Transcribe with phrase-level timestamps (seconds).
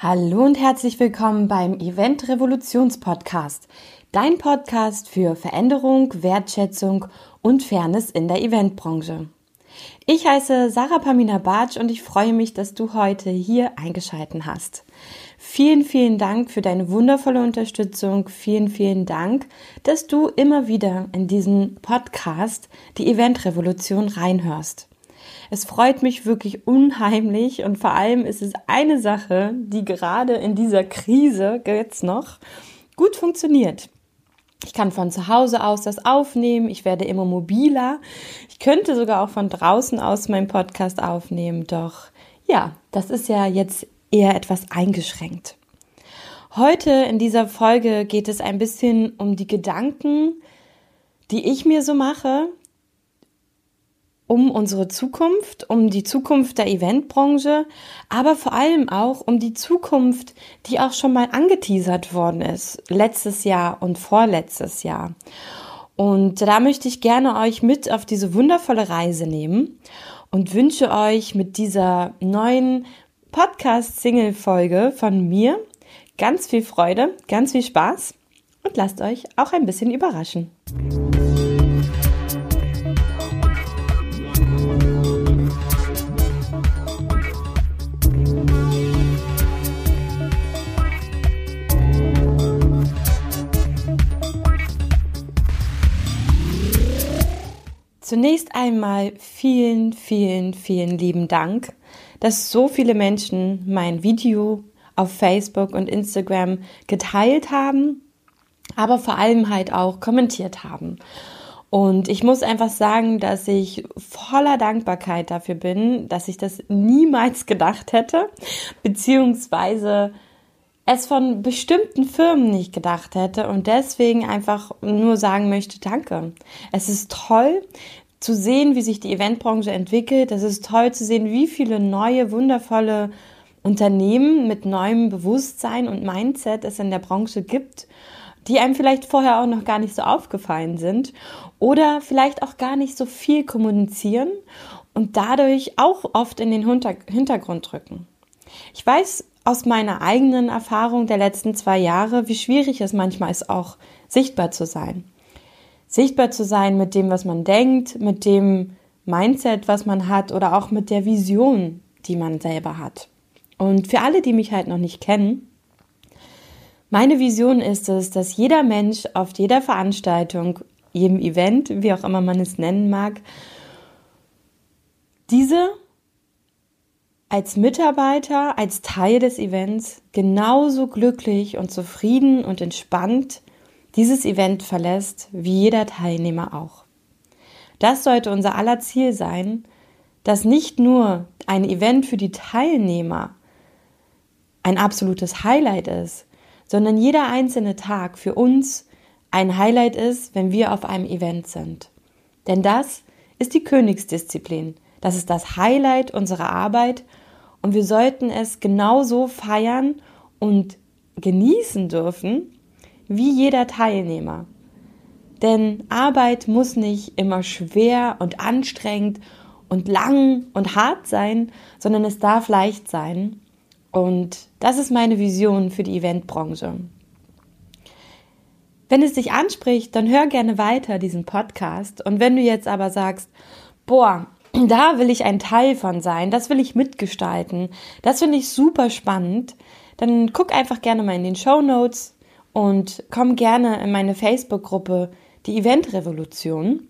[0.00, 3.66] Hallo und herzlich willkommen beim Event Revolutions Podcast,
[4.12, 7.06] dein Podcast für Veränderung, Wertschätzung
[7.42, 9.26] und Fairness in der Eventbranche.
[10.06, 14.84] Ich heiße Sarah Pamina Bartsch und ich freue mich, dass du heute hier eingeschalten hast.
[15.36, 18.28] Vielen, vielen Dank für deine wundervolle Unterstützung.
[18.28, 19.48] Vielen, vielen Dank,
[19.82, 22.68] dass du immer wieder in diesen Podcast,
[22.98, 24.87] die Event Revolution, reinhörst.
[25.50, 30.54] Es freut mich wirklich unheimlich und vor allem ist es eine Sache, die gerade in
[30.54, 32.38] dieser Krise jetzt noch
[32.96, 33.88] gut funktioniert.
[34.64, 36.68] Ich kann von zu Hause aus das aufnehmen.
[36.68, 38.00] Ich werde immer mobiler.
[38.48, 41.66] Ich könnte sogar auch von draußen aus meinen Podcast aufnehmen.
[41.66, 42.08] Doch
[42.46, 45.56] ja, das ist ja jetzt eher etwas eingeschränkt.
[46.56, 50.34] Heute in dieser Folge geht es ein bisschen um die Gedanken,
[51.30, 52.48] die ich mir so mache,
[54.28, 57.66] um unsere Zukunft, um die Zukunft der Eventbranche,
[58.08, 60.34] aber vor allem auch um die Zukunft,
[60.66, 65.14] die auch schon mal angeteasert worden ist, letztes Jahr und vorletztes Jahr.
[65.96, 69.80] Und da möchte ich gerne euch mit auf diese wundervolle Reise nehmen
[70.30, 72.86] und wünsche euch mit dieser neuen
[73.32, 75.58] Podcast-Single-Folge von mir
[76.18, 78.14] ganz viel Freude, ganz viel Spaß
[78.62, 80.50] und lasst euch auch ein bisschen überraschen.
[98.08, 101.74] Zunächst einmal vielen, vielen, vielen lieben Dank,
[102.20, 104.64] dass so viele Menschen mein Video
[104.96, 108.00] auf Facebook und Instagram geteilt haben,
[108.76, 110.96] aber vor allem halt auch kommentiert haben.
[111.68, 117.44] Und ich muss einfach sagen, dass ich voller Dankbarkeit dafür bin, dass ich das niemals
[117.44, 118.30] gedacht hätte,
[118.82, 120.14] beziehungsweise
[120.90, 126.32] es von bestimmten Firmen nicht gedacht hätte und deswegen einfach nur sagen möchte, danke.
[126.72, 127.62] Es ist toll
[128.20, 130.32] zu sehen, wie sich die Eventbranche entwickelt.
[130.32, 133.10] Es ist toll zu sehen, wie viele neue, wundervolle
[133.62, 137.86] Unternehmen mit neuem Bewusstsein und Mindset es in der Branche gibt,
[138.46, 141.12] die einem vielleicht vorher auch noch gar nicht so aufgefallen sind
[141.58, 144.30] oder vielleicht auch gar nicht so viel kommunizieren
[144.94, 148.06] und dadurch auch oft in den Hintergrund drücken.
[148.72, 153.48] Ich weiß aus meiner eigenen Erfahrung der letzten zwei Jahre, wie schwierig es manchmal ist,
[153.48, 155.04] auch sichtbar zu sein.
[155.86, 158.76] Sichtbar zu sein mit dem, was man denkt, mit dem
[159.06, 163.08] Mindset, was man hat oder auch mit der Vision, die man selber hat.
[163.56, 165.48] Und für alle, die mich halt noch nicht kennen,
[166.90, 170.58] meine Vision ist es, dass jeder Mensch auf jeder Veranstaltung,
[170.92, 173.22] jedem Event, wie auch immer man es nennen mag,
[175.30, 175.70] diese
[177.28, 183.42] als Mitarbeiter, als Teil des Events genauso glücklich und zufrieden und entspannt
[183.96, 186.84] dieses Event verlässt, wie jeder Teilnehmer auch.
[187.78, 189.64] Das sollte unser aller Ziel sein,
[190.24, 193.34] dass nicht nur ein Event für die Teilnehmer
[194.62, 196.26] ein absolutes Highlight ist,
[196.66, 198.86] sondern jeder einzelne Tag für uns
[199.30, 201.90] ein Highlight ist, wenn wir auf einem Event sind.
[202.46, 203.02] Denn das
[203.38, 204.74] ist die Königsdisziplin.
[205.00, 207.04] Das ist das Highlight unserer Arbeit
[207.62, 209.96] und wir sollten es genauso feiern
[210.38, 210.78] und
[211.16, 212.58] genießen dürfen
[213.08, 214.46] wie jeder Teilnehmer.
[215.42, 219.20] Denn Arbeit muss nicht immer schwer und anstrengend
[219.68, 223.40] und lang und hart sein, sondern es darf leicht sein.
[223.90, 226.74] Und das ist meine Vision für die Eventbranche.
[228.88, 232.04] Wenn es dich anspricht, dann hör gerne weiter diesen Podcast.
[232.04, 233.30] Und wenn du jetzt aber sagst,
[233.86, 234.26] boah,
[234.68, 237.70] da will ich ein Teil von sein, das will ich mitgestalten,
[238.02, 239.56] das finde ich super spannend,
[239.96, 242.16] dann guck einfach gerne mal in den Show Notes
[242.52, 245.10] und komm gerne in meine Facebook-Gruppe,
[245.46, 246.88] die Event-Revolution.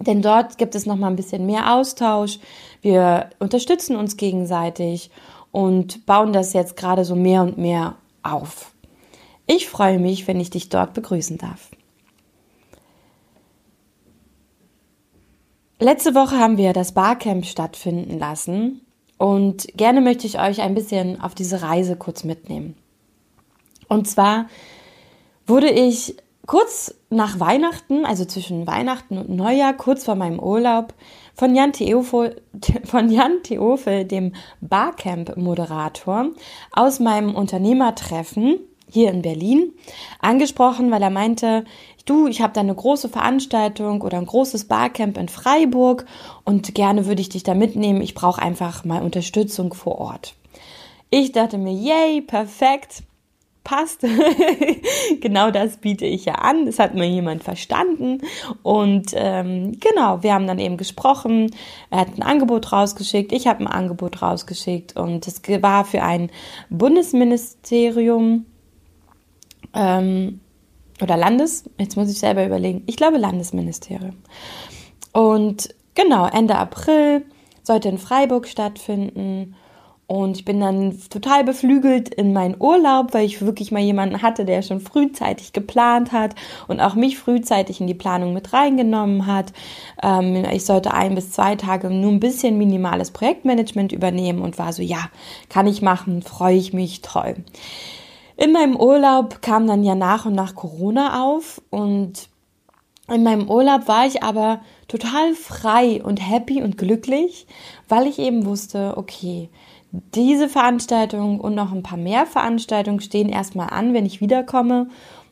[0.00, 2.38] Denn dort gibt es noch mal ein bisschen mehr Austausch.
[2.80, 5.10] Wir unterstützen uns gegenseitig
[5.52, 8.72] und bauen das jetzt gerade so mehr und mehr auf.
[9.46, 11.69] Ich freue mich, wenn ich dich dort begrüßen darf.
[15.82, 18.82] Letzte Woche haben wir das Barcamp stattfinden lassen
[19.16, 22.76] und gerne möchte ich euch ein bisschen auf diese Reise kurz mitnehmen.
[23.88, 24.44] Und zwar
[25.46, 26.16] wurde ich
[26.46, 30.92] kurz nach Weihnachten, also zwischen Weihnachten und Neujahr, kurz vor meinem Urlaub,
[31.34, 32.42] von Jan Theofel,
[32.84, 36.26] von Jan Theofel dem Barcamp-Moderator,
[36.72, 38.58] aus meinem Unternehmertreffen
[38.90, 39.72] hier in Berlin
[40.20, 41.64] angesprochen, weil er meinte,
[42.04, 46.06] du, ich habe da eine große Veranstaltung oder ein großes Barcamp in Freiburg
[46.44, 48.02] und gerne würde ich dich da mitnehmen.
[48.02, 50.34] Ich brauche einfach mal Unterstützung vor Ort.
[51.10, 53.02] Ich dachte mir, yay, perfekt,
[53.64, 54.04] passt.
[55.20, 56.66] genau das biete ich ja an.
[56.66, 58.22] Das hat mir jemand verstanden.
[58.62, 61.54] Und ähm, genau, wir haben dann eben gesprochen.
[61.90, 63.32] Er hat ein Angebot rausgeschickt.
[63.32, 64.96] Ich habe ein Angebot rausgeschickt.
[64.96, 66.30] Und es war für ein
[66.68, 68.46] Bundesministerium
[69.74, 70.40] ähm,
[71.02, 72.82] oder Landes, jetzt muss ich selber überlegen.
[72.86, 74.16] Ich glaube Landesministerium.
[75.12, 77.24] Und genau, Ende April
[77.62, 79.54] sollte in Freiburg stattfinden.
[80.06, 84.44] Und ich bin dann total beflügelt in meinen Urlaub, weil ich wirklich mal jemanden hatte,
[84.44, 86.34] der schon frühzeitig geplant hat
[86.66, 89.52] und auch mich frühzeitig in die Planung mit reingenommen hat.
[90.02, 94.72] Ähm, ich sollte ein bis zwei Tage nur ein bisschen minimales Projektmanagement übernehmen und war
[94.72, 95.08] so, ja,
[95.48, 97.36] kann ich machen, freue ich mich, toll.
[98.40, 102.30] In meinem Urlaub kam dann ja nach und nach Corona auf und
[103.06, 107.46] in meinem Urlaub war ich aber total frei und happy und glücklich,
[107.86, 109.50] weil ich eben wusste, okay,
[110.14, 114.88] diese Veranstaltung und noch ein paar mehr Veranstaltungen stehen erstmal an, wenn ich wiederkomme.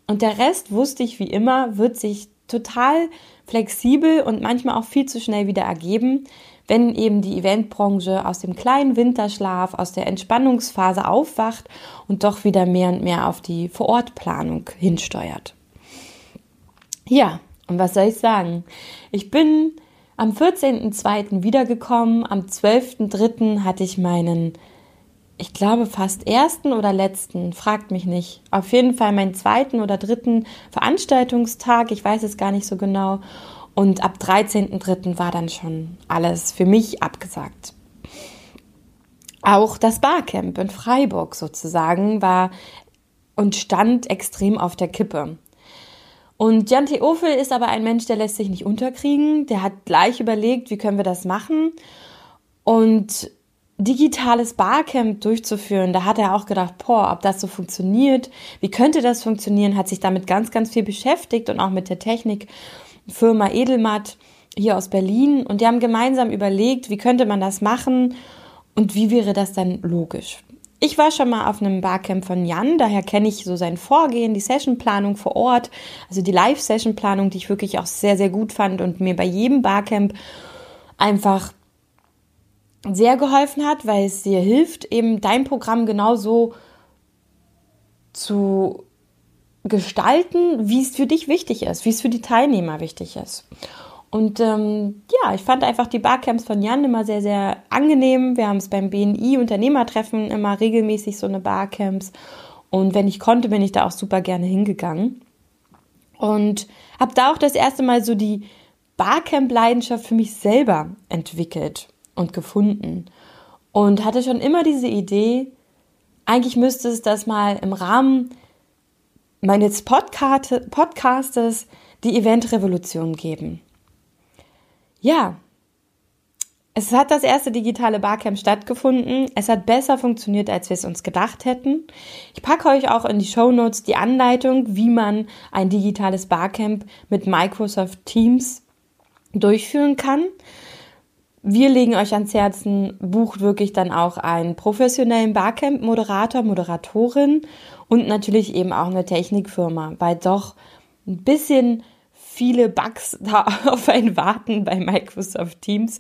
[0.07, 3.09] Und der Rest wusste ich wie immer, wird sich total
[3.47, 6.25] flexibel und manchmal auch viel zu schnell wieder ergeben,
[6.69, 11.69] wenn eben die Eventbranche aus dem kleinen Winterschlaf, aus der Entspannungsphase aufwacht
[12.07, 15.55] und doch wieder mehr und mehr auf die Vorortplanung hinsteuert.
[17.09, 18.65] Ja, und was soll ich sagen?
[19.11, 19.73] Ich bin
[20.19, 21.43] am 14.02.
[21.43, 23.61] wiedergekommen, am 12.03.
[23.61, 24.53] hatte ich meinen,
[25.39, 29.97] ich glaube fast ersten oder letzten, fragt mich nicht, auf jeden Fall meinen zweiten oder
[29.97, 33.21] dritten Veranstaltungstag, ich weiß es gar nicht so genau.
[33.75, 35.19] Und ab 13.03.
[35.19, 37.75] war dann schon alles für mich abgesagt.
[39.43, 42.51] Auch das Barcamp in Freiburg sozusagen war
[43.37, 45.39] und stand extrem auf der Kippe.
[46.37, 49.47] Und Jan Theofel ist aber ein Mensch, der lässt sich nicht unterkriegen.
[49.47, 51.73] Der hat gleich überlegt, wie können wir das machen.
[52.63, 53.31] Und
[53.79, 58.29] digitales Barcamp durchzuführen, da hat er auch gedacht, boah, ob das so funktioniert,
[58.61, 62.01] wie könnte das funktionieren, hat sich damit ganz, ganz viel beschäftigt und auch mit der
[63.09, 64.17] Technikfirma Edelmatt
[64.57, 65.47] hier aus Berlin.
[65.47, 68.15] Und die haben gemeinsam überlegt, wie könnte man das machen
[68.75, 70.39] und wie wäre das dann logisch.
[70.81, 74.33] Ich war schon mal auf einem Barcamp von Jan, daher kenne ich so sein Vorgehen,
[74.33, 75.73] die Sessionplanung vor Ort,
[76.09, 79.61] also die Live-Sessionplanung, die ich wirklich auch sehr, sehr gut fand und mir bei jedem
[79.61, 80.15] Barcamp
[80.97, 81.53] einfach
[82.89, 86.55] sehr geholfen hat, weil es dir hilft, eben dein Programm genauso
[88.13, 88.85] zu
[89.69, 93.47] gestalten, wie es für dich wichtig ist, wie es für die Teilnehmer wichtig ist.
[94.11, 98.37] Und ähm, ja, ich fand einfach die Barcamps von Jan immer sehr, sehr angenehm.
[98.37, 102.13] Wir haben es beim BNI Unternehmertreffen immer regelmäßig so eine Barcamps.
[102.71, 105.23] Und wenn ich konnte, bin ich da auch super gerne hingegangen.
[106.17, 106.67] Und
[106.99, 108.45] habe da auch das erste Mal so die
[108.97, 113.07] Barcamp-Leidenschaft für mich selber entwickelt und gefunden.
[113.73, 115.53] Und hatte schon immer diese Idee,
[116.25, 118.31] eigentlich müsste es das mal im Rahmen
[119.41, 121.67] meines Podcast Podcastes
[122.05, 123.61] die Eventrevolution geben.
[125.01, 125.37] Ja,
[126.75, 129.27] es hat das erste digitale Barcamp stattgefunden.
[129.35, 131.89] Es hat besser funktioniert, als wir es uns gedacht hätten.
[132.35, 136.85] Ich packe euch auch in die Show Notes die Anleitung, wie man ein digitales Barcamp
[137.09, 138.63] mit Microsoft Teams
[139.33, 140.27] durchführen kann.
[141.43, 147.43] Wir legen euch ans Herzen, bucht wirklich dann auch einen professionellen Barcamp-Moderator, Moderatorin
[147.89, 150.55] und natürlich eben auch eine Technikfirma, weil doch
[151.07, 151.83] ein bisschen
[152.39, 155.99] viele Bugs da auf einen warten bei Microsoft Teams.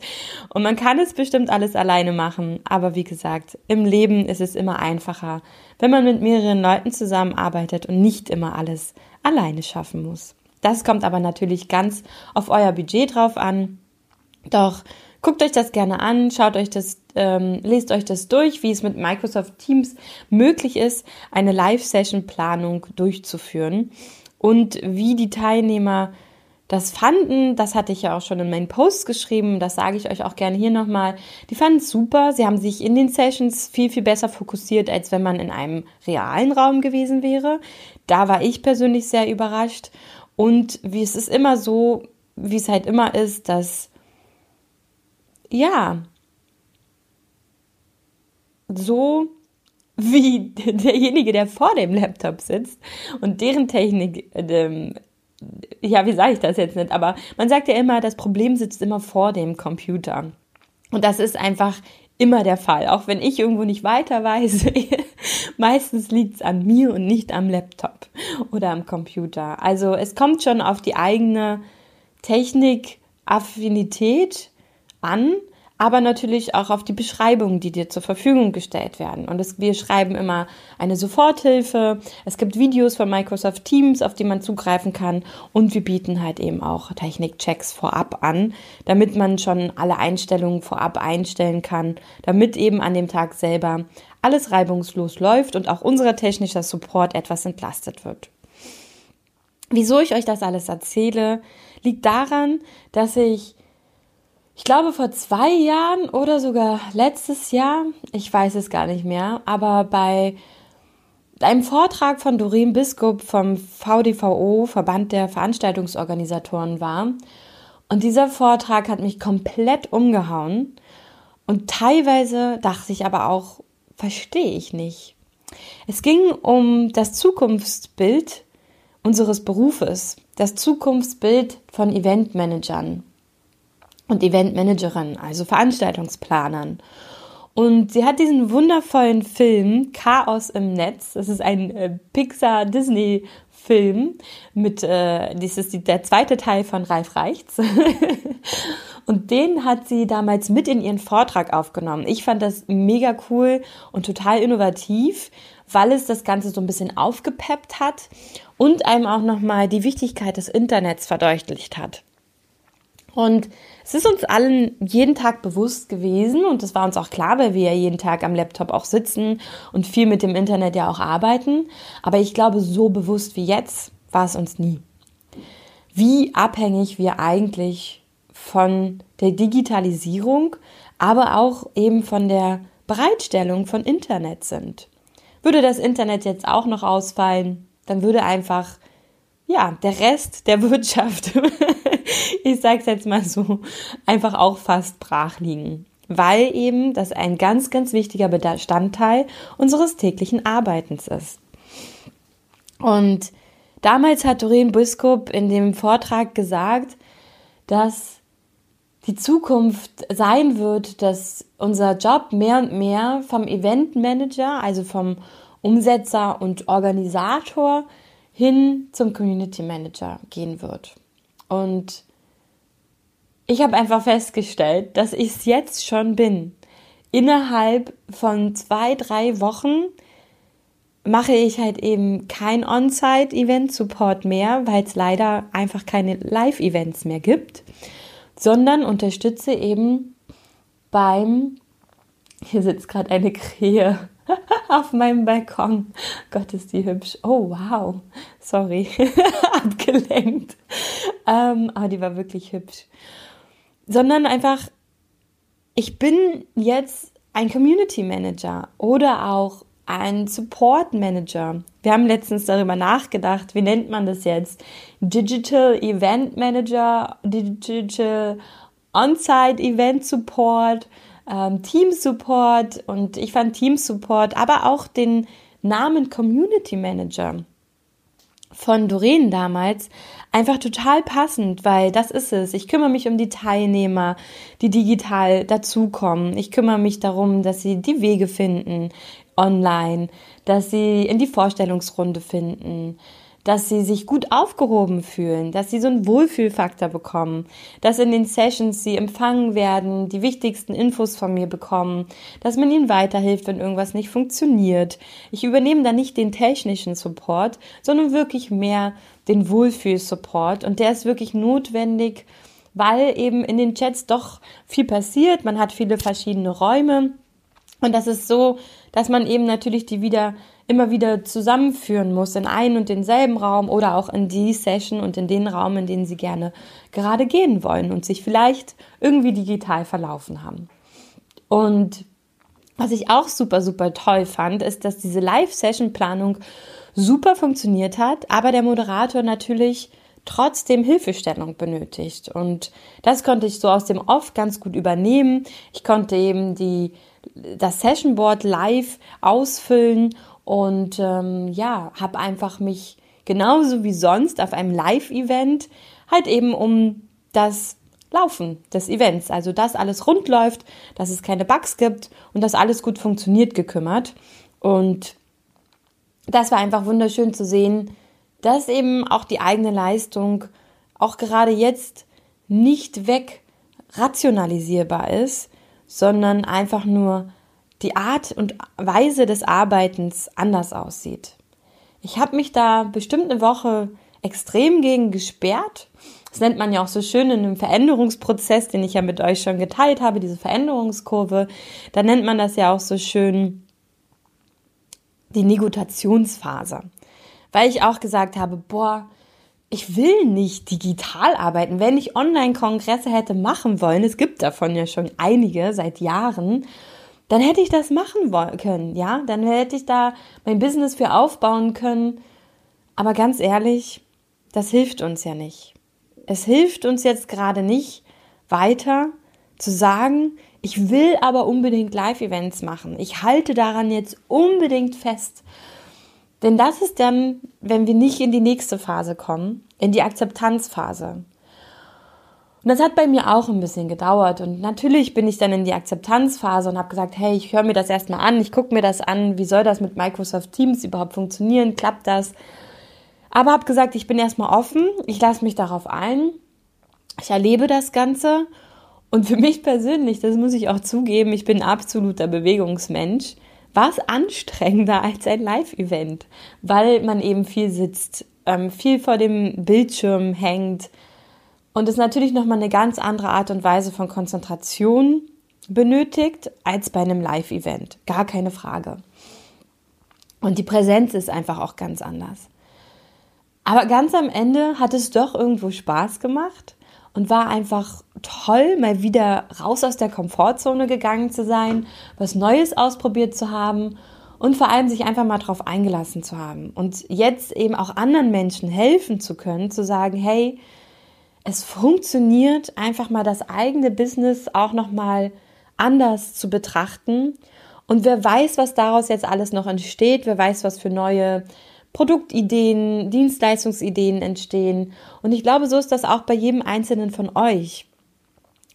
[0.50, 2.61] Und man kann es bestimmt alles alleine machen.
[2.64, 5.42] Aber wie gesagt, im Leben ist es immer einfacher,
[5.78, 10.35] wenn man mit mehreren Leuten zusammenarbeitet und nicht immer alles alleine schaffen muss.
[10.61, 12.02] Das kommt aber natürlich ganz
[12.35, 13.78] auf euer Budget drauf an.
[14.50, 14.83] Doch
[15.28, 18.82] guckt euch das gerne an, schaut euch das, ähm, lest euch das durch, wie es
[18.82, 19.94] mit Microsoft Teams
[20.30, 23.90] möglich ist, eine Live-Session-Planung durchzuführen.
[24.38, 26.14] Und wie die Teilnehmer
[26.66, 30.11] das fanden, das hatte ich ja auch schon in meinen Posts geschrieben, das sage ich
[30.11, 31.16] euch auch gerne hier nochmal,
[31.50, 35.12] die fanden es super, sie haben sich in den Sessions viel, viel besser fokussiert, als
[35.12, 37.61] wenn man in einem realen Raum gewesen wäre.
[38.06, 39.90] Da war ich persönlich sehr überrascht.
[40.37, 42.04] Und wie es ist immer so,
[42.35, 43.90] wie es halt immer ist, dass,
[45.50, 46.02] ja,
[48.69, 49.28] so
[49.97, 52.81] wie derjenige, der vor dem Laptop sitzt
[53.21, 54.95] und deren Technik ähm,
[55.81, 58.83] ja, wie sage ich das jetzt nicht, aber man sagt ja immer, das Problem sitzt
[58.83, 60.33] immer vor dem Computer.
[60.90, 61.76] Und das ist einfach
[62.17, 62.88] immer der Fall.
[62.88, 64.67] Auch wenn ich irgendwo nicht weiter weiß,
[65.57, 68.09] meistens liegt es an mir und nicht am Laptop
[68.50, 69.62] oder am Computer.
[69.62, 71.61] Also es kommt schon auf die eigene
[72.23, 74.50] Technikaffinität
[75.00, 75.35] an,
[75.81, 79.28] aber natürlich auch auf die Beschreibungen, die dir zur Verfügung gestellt werden.
[79.28, 82.00] Und es, wir schreiben immer eine Soforthilfe.
[82.25, 85.23] Es gibt Videos von Microsoft Teams, auf die man zugreifen kann.
[85.52, 88.55] Und wir bieten halt eben auch Technikchecks vorab an,
[88.87, 93.85] damit man schon alle Einstellungen vorab einstellen kann, damit eben an dem Tag selber
[94.21, 98.31] alles reibungslos läuft und auch unser technischer Support etwas entlastet wird.
[99.71, 101.40] Wieso ich euch das alles erzähle,
[101.85, 102.59] liegt daran,
[102.90, 103.55] dass ich
[104.59, 109.41] ich glaube vor zwei Jahren oder sogar letztes Jahr, ich weiß es gar nicht mehr,
[109.45, 110.35] aber bei
[111.41, 117.12] einem Vortrag von Doreen Biskup vom VDVO, Verband der Veranstaltungsorganisatoren war.
[117.88, 120.75] Und dieser Vortrag hat mich komplett umgehauen.
[121.47, 123.61] Und teilweise dachte ich aber auch,
[123.95, 125.15] verstehe ich nicht.
[125.87, 128.45] Es ging um das Zukunftsbild
[129.05, 133.05] unseres Berufes, das Zukunftsbild von Eventmanagern
[134.09, 136.79] und Eventmanagerinnen, also Veranstaltungsplanern.
[137.59, 141.15] Und sie hat diesen wundervollen Film Chaos im Netz.
[141.15, 144.15] Das ist ein äh, Pixar-Disney-Film
[144.55, 147.57] mit, äh, das ist die, der zweite Teil von Ralf Reichts.
[149.07, 152.07] und den hat sie damals mit in ihren Vortrag aufgenommen.
[152.07, 155.33] Ich fand das mega cool und total innovativ,
[155.69, 158.09] weil es das Ganze so ein bisschen aufgepeppt hat
[158.57, 162.05] und einem auch nochmal die Wichtigkeit des Internets verdeutlicht hat.
[163.15, 163.49] Und
[163.88, 167.54] es ist uns allen jeden Tag bewusst gewesen und es war uns auch klar, weil
[167.54, 169.40] wir ja jeden Tag am Laptop auch sitzen
[169.73, 171.71] und viel mit dem Internet ja auch arbeiten.
[172.02, 174.80] Aber ich glaube, so bewusst wie jetzt war es uns nie.
[175.95, 180.57] Wie abhängig wir eigentlich von der Digitalisierung,
[180.99, 184.88] aber auch eben von der Bereitstellung von Internet sind.
[185.42, 188.76] Würde das Internet jetzt auch noch ausfallen, dann würde einfach
[189.49, 191.33] ja, der Rest der Wirtschaft,
[192.45, 193.61] ich sage es jetzt mal so,
[194.07, 195.87] einfach auch fast brach liegen.
[196.07, 199.26] Weil eben das ein ganz, ganz wichtiger Bestandteil
[199.59, 201.38] unseres täglichen Arbeitens ist.
[202.81, 203.33] Und
[203.83, 206.97] damals hat Doreen Biskup in dem Vortrag gesagt,
[207.67, 208.21] dass
[209.07, 215.17] die Zukunft sein wird, dass unser Job mehr und mehr vom Eventmanager, also vom
[215.61, 217.85] Umsetzer und Organisator,
[218.38, 220.95] hin zum Community Manager gehen wird.
[221.49, 222.04] Und
[223.49, 226.54] ich habe einfach festgestellt, dass ich es jetzt schon bin.
[227.11, 229.87] Innerhalb von zwei, drei Wochen
[231.02, 237.64] mache ich halt eben kein On-Site-Event-Support mehr, weil es leider einfach keine Live-Events mehr gibt,
[238.38, 240.14] sondern unterstütze eben
[240.92, 241.57] beim,
[242.45, 243.99] hier sitzt gerade eine Krähe,
[244.68, 245.92] auf meinem Balkon.
[246.30, 247.18] Gott, ist die hübsch.
[247.23, 247.97] Oh, wow.
[248.40, 248.88] Sorry.
[249.52, 250.56] Abgelenkt.
[251.26, 252.87] Ähm, aber die war wirklich hübsch.
[253.87, 254.68] Sondern einfach,
[255.75, 261.62] ich bin jetzt ein Community Manager oder auch ein Support Manager.
[261.82, 264.62] Wir haben letztens darüber nachgedacht, wie nennt man das jetzt?
[265.00, 268.38] Digital Event Manager, Digital
[268.92, 270.88] On-Site Event Support
[271.30, 275.26] ähm, Team Support und ich fand Team Support, aber auch den
[275.62, 277.44] Namen Community Manager
[278.50, 279.90] von Doreen damals
[280.32, 282.54] einfach total passend, weil das ist es.
[282.54, 284.16] Ich kümmere mich um die Teilnehmer,
[284.62, 286.37] die digital dazukommen.
[286.37, 288.90] Ich kümmere mich darum, dass sie die Wege finden
[289.37, 290.08] online,
[290.44, 292.99] dass sie in die Vorstellungsrunde finden,
[293.49, 297.47] dass sie sich gut aufgehoben fühlen, dass sie so einen Wohlfühlfaktor bekommen,
[297.81, 302.09] dass in den Sessions sie empfangen werden, die wichtigsten Infos von mir bekommen,
[302.40, 304.99] dass man ihnen weiterhilft, wenn irgendwas nicht funktioniert.
[305.31, 308.93] Ich übernehme da nicht den technischen Support, sondern wirklich mehr
[309.28, 310.64] den Wohlfühlsupport.
[310.64, 312.26] Und der ist wirklich notwendig,
[312.75, 317.14] weil eben in den Chats doch viel passiert, man hat viele verschiedene Räume.
[317.81, 318.59] Und das ist so,
[318.93, 320.35] dass man eben natürlich die wieder
[320.69, 325.17] immer wieder zusammenführen muss in einen und denselben Raum oder auch in die Session und
[325.17, 326.53] in den Raum, in den sie gerne
[326.93, 330.69] gerade gehen wollen und sich vielleicht irgendwie digital verlaufen haben.
[331.49, 332.05] Und
[332.77, 336.39] was ich auch super, super toll fand, ist, dass diese Live-Session-Planung
[336.95, 339.91] super funktioniert hat, aber der Moderator natürlich
[340.27, 342.29] trotzdem Hilfestellung benötigt.
[342.29, 342.71] Und
[343.03, 345.45] das konnte ich so aus dem Off ganz gut übernehmen.
[345.73, 346.93] Ich konnte eben die,
[347.35, 350.15] das Session Board live ausfüllen
[350.49, 355.69] und ähm, ja, habe einfach mich genauso wie sonst auf einem Live-Event
[356.11, 357.02] halt eben um
[357.35, 357.76] das
[358.11, 360.64] Laufen des Events, also dass alles rund läuft,
[360.95, 364.14] dass es keine Bugs gibt und dass alles gut funktioniert, gekümmert.
[364.59, 365.17] Und
[366.25, 367.90] das war einfach wunderschön zu sehen,
[368.40, 370.47] dass eben auch die eigene Leistung
[370.99, 372.07] auch gerade jetzt
[372.49, 373.43] nicht weg
[373.99, 375.50] rationalisierbar ist
[375.88, 377.33] sondern einfach nur
[377.82, 381.37] die Art und Weise des Arbeitens anders aussieht.
[382.00, 383.88] Ich habe mich da bestimmt eine Woche
[384.23, 385.88] extrem gegen gesperrt.
[386.30, 389.42] Das nennt man ja auch so schön in einem Veränderungsprozess, den ich ja mit euch
[389.42, 391.49] schon geteilt habe, diese Veränderungskurve.
[391.92, 393.64] Da nennt man das ja auch so schön
[395.30, 396.82] die Negotationsphase.
[397.52, 399.08] Weil ich auch gesagt habe, boah,
[399.70, 401.78] ich will nicht digital arbeiten.
[401.78, 406.66] Wenn ich Online-Kongresse hätte machen wollen, es gibt davon ja schon einige seit Jahren,
[407.28, 409.23] dann hätte ich das machen können, ja?
[409.26, 412.20] Dann hätte ich da mein Business für aufbauen können.
[412.97, 414.00] Aber ganz ehrlich,
[414.52, 415.75] das hilft uns ja nicht.
[416.26, 418.02] Es hilft uns jetzt gerade nicht
[418.49, 419.11] weiter
[419.58, 422.99] zu sagen, ich will aber unbedingt Live-Events machen.
[422.99, 425.44] Ich halte daran jetzt unbedingt fest.
[426.42, 431.25] Denn das ist dann, wenn wir nicht in die nächste Phase kommen, in die Akzeptanzphase.
[432.65, 434.41] Und das hat bei mir auch ein bisschen gedauert.
[434.41, 437.73] Und natürlich bin ich dann in die Akzeptanzphase und habe gesagt, hey, ich höre mir
[437.73, 441.15] das erstmal an, ich gucke mir das an, wie soll das mit Microsoft Teams überhaupt
[441.15, 442.33] funktionieren, klappt das?
[443.31, 446.31] Aber habe gesagt, ich bin erstmal offen, ich lasse mich darauf ein,
[447.21, 448.47] ich erlebe das Ganze.
[449.11, 453.37] Und für mich persönlich, das muss ich auch zugeben, ich bin absoluter Bewegungsmensch,
[453.73, 456.27] war es anstrengender als ein Live-Event,
[456.62, 460.91] weil man eben viel sitzt, ähm, viel vor dem Bildschirm hängt
[461.73, 465.23] und es natürlich nochmal eine ganz andere Art und Weise von Konzentration
[465.69, 467.99] benötigt als bei einem Live-Event.
[468.07, 468.99] Gar keine Frage.
[470.41, 472.49] Und die Präsenz ist einfach auch ganz anders.
[473.65, 476.77] Aber ganz am Ende hat es doch irgendwo Spaß gemacht
[477.13, 482.77] und war einfach toll, mal wieder raus aus der Komfortzone gegangen zu sein, was Neues
[482.77, 483.99] ausprobiert zu haben
[484.39, 488.31] und vor allem sich einfach mal darauf eingelassen zu haben und jetzt eben auch anderen
[488.31, 490.59] Menschen helfen zu können, zu sagen, hey,
[491.45, 495.33] es funktioniert, einfach mal das eigene Business auch noch mal
[495.76, 497.38] anders zu betrachten
[497.88, 501.45] und wer weiß, was daraus jetzt alles noch entsteht, wer weiß, was für neue
[501.95, 504.93] Produktideen, Dienstleistungsideen entstehen.
[505.23, 507.86] Und ich glaube, so ist das auch bei jedem einzelnen von euch.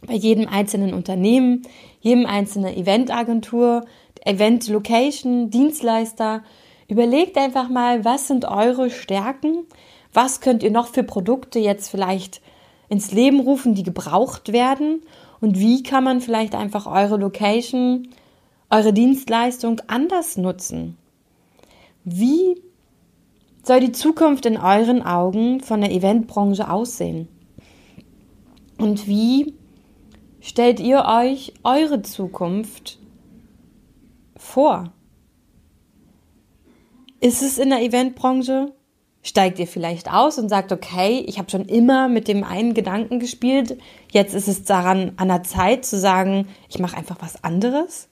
[0.05, 1.61] Bei jedem einzelnen Unternehmen,
[2.01, 3.85] jedem einzelnen Eventagentur,
[4.25, 6.41] Event Location, Dienstleister.
[6.87, 9.67] Überlegt einfach mal, was sind eure Stärken?
[10.11, 12.41] Was könnt ihr noch für Produkte jetzt vielleicht
[12.93, 15.01] ins Leben rufen, die gebraucht werden?
[15.41, 18.07] Und wie kann man vielleicht einfach eure Location,
[18.69, 20.97] eure Dienstleistung anders nutzen?
[22.03, 22.61] Wie
[23.63, 27.27] soll die Zukunft in euren Augen von der Eventbranche aussehen?
[28.77, 29.55] Und wie
[30.39, 32.99] stellt ihr euch eure Zukunft
[34.37, 34.93] vor?
[37.19, 38.73] Ist es in der Eventbranche?
[39.23, 43.19] Steigt ihr vielleicht aus und sagt, okay, ich habe schon immer mit dem einen Gedanken
[43.19, 43.77] gespielt,
[44.11, 48.09] jetzt ist es daran an der Zeit zu sagen, ich mache einfach was anderes?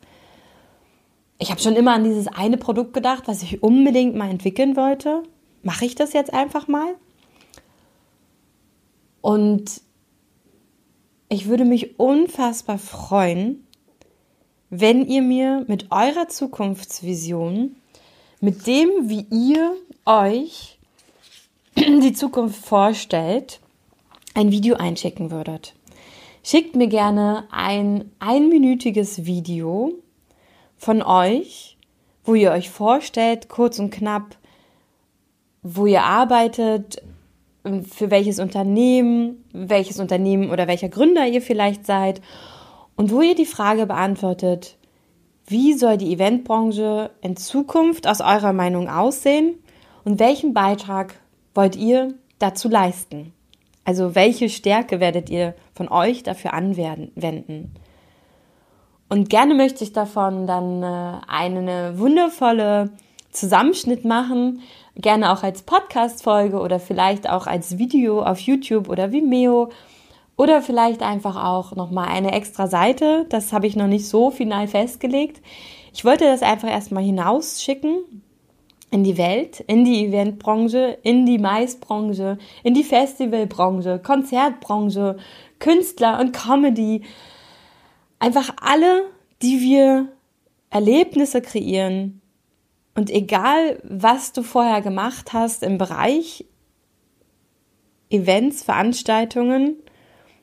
[1.38, 5.24] Ich habe schon immer an dieses eine Produkt gedacht, was ich unbedingt mal entwickeln wollte
[5.64, 6.96] mache ich das jetzt einfach mal.
[9.22, 9.82] Und
[11.30, 13.66] ich würde mich unfassbar freuen,
[14.70, 17.76] wenn ihr mir mit eurer Zukunftsvision,
[18.40, 20.80] mit dem, wie ihr euch
[21.76, 23.60] die Zukunft vorstellt,
[24.34, 25.74] ein Video einschicken würdet.
[26.44, 29.94] Schickt mir gerne ein einminütiges Video
[30.78, 31.78] von euch,
[32.24, 34.38] wo ihr euch vorstellt, kurz und knapp,
[35.62, 37.02] wo ihr arbeitet,
[37.64, 42.22] für welches Unternehmen, welches Unternehmen oder welcher Gründer ihr vielleicht seid
[42.96, 44.78] und wo ihr die Frage beantwortet,
[45.46, 49.56] wie soll die Eventbranche in Zukunft aus eurer Meinung aussehen
[50.04, 51.21] und welchen Beitrag
[51.54, 53.34] wollt ihr dazu leisten?
[53.84, 57.74] Also welche Stärke werdet ihr von euch dafür anwenden?
[59.10, 62.92] Und gerne möchte ich davon dann äh, eine wundervolle
[63.32, 64.62] Zusammenschnitt machen,
[64.96, 69.70] gerne auch als Podcast-Folge oder vielleicht auch als Video auf YouTube oder Vimeo
[70.38, 73.26] oder vielleicht einfach auch nochmal eine extra Seite.
[73.30, 75.42] Das habe ich noch nicht so final festgelegt.
[75.94, 78.24] Ich wollte das einfach erstmal hinausschicken
[78.92, 85.18] in die Welt, in die Eventbranche, in die Maisbranche, in die Festivalbranche, Konzertbranche,
[85.60, 87.04] Künstler und Comedy.
[88.20, 89.06] Einfach alle,
[89.42, 90.10] die wir
[90.70, 92.22] Erlebnisse kreieren,
[92.94, 96.46] und egal, was du vorher gemacht hast im Bereich
[98.10, 99.78] Events, Veranstaltungen,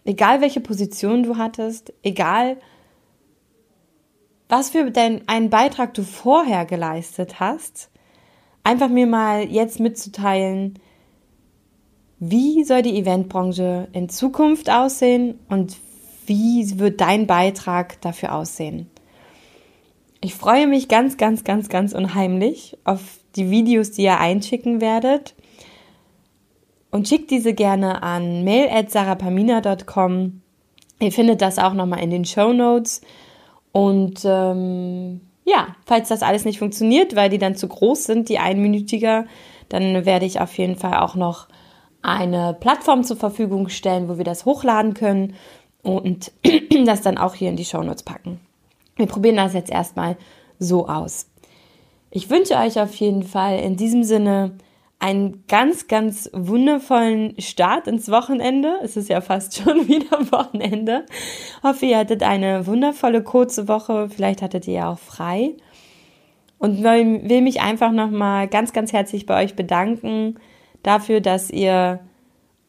[0.05, 2.57] egal welche Position du hattest, egal
[4.49, 7.91] was für dein, einen Beitrag du vorher geleistet hast,
[8.69, 10.79] einfach mir mal jetzt mitzuteilen,
[12.19, 15.77] wie soll die Eventbranche in Zukunft aussehen und
[16.27, 18.91] wie wird dein Beitrag dafür aussehen?
[20.21, 23.01] Ich freue mich ganz, ganz, ganz, ganz unheimlich auf
[23.37, 25.35] die Videos, die ihr einschicken werdet.
[26.91, 30.43] Und schickt diese gerne an mail.sarapamina.com.
[31.01, 33.01] Ihr findet das auch nochmal in den Show Notes.
[33.73, 38.39] Und ähm, ja, falls das alles nicht funktioniert, weil die dann zu groß sind, die
[38.39, 39.25] einminütiger,
[39.71, 41.49] dann werde ich auf jeden Fall auch noch
[42.03, 45.35] eine Plattform zur Verfügung stellen, wo wir das hochladen können
[45.83, 46.33] und
[46.85, 48.41] das dann auch hier in die Show Notes packen.
[48.97, 50.17] Wir probieren das jetzt erstmal
[50.59, 51.31] so aus.
[52.11, 54.59] Ich wünsche euch auf jeden Fall in diesem Sinne
[55.01, 58.79] einen ganz, ganz wundervollen Start ins Wochenende.
[58.83, 61.07] Es ist ja fast schon wieder Wochenende.
[61.11, 64.09] Ich hoffe, ihr hattet eine wundervolle kurze Woche.
[64.11, 65.55] Vielleicht hattet ihr ja auch frei.
[66.59, 70.35] Und will mich einfach nochmal ganz, ganz herzlich bei euch bedanken
[70.83, 72.01] dafür, dass ihr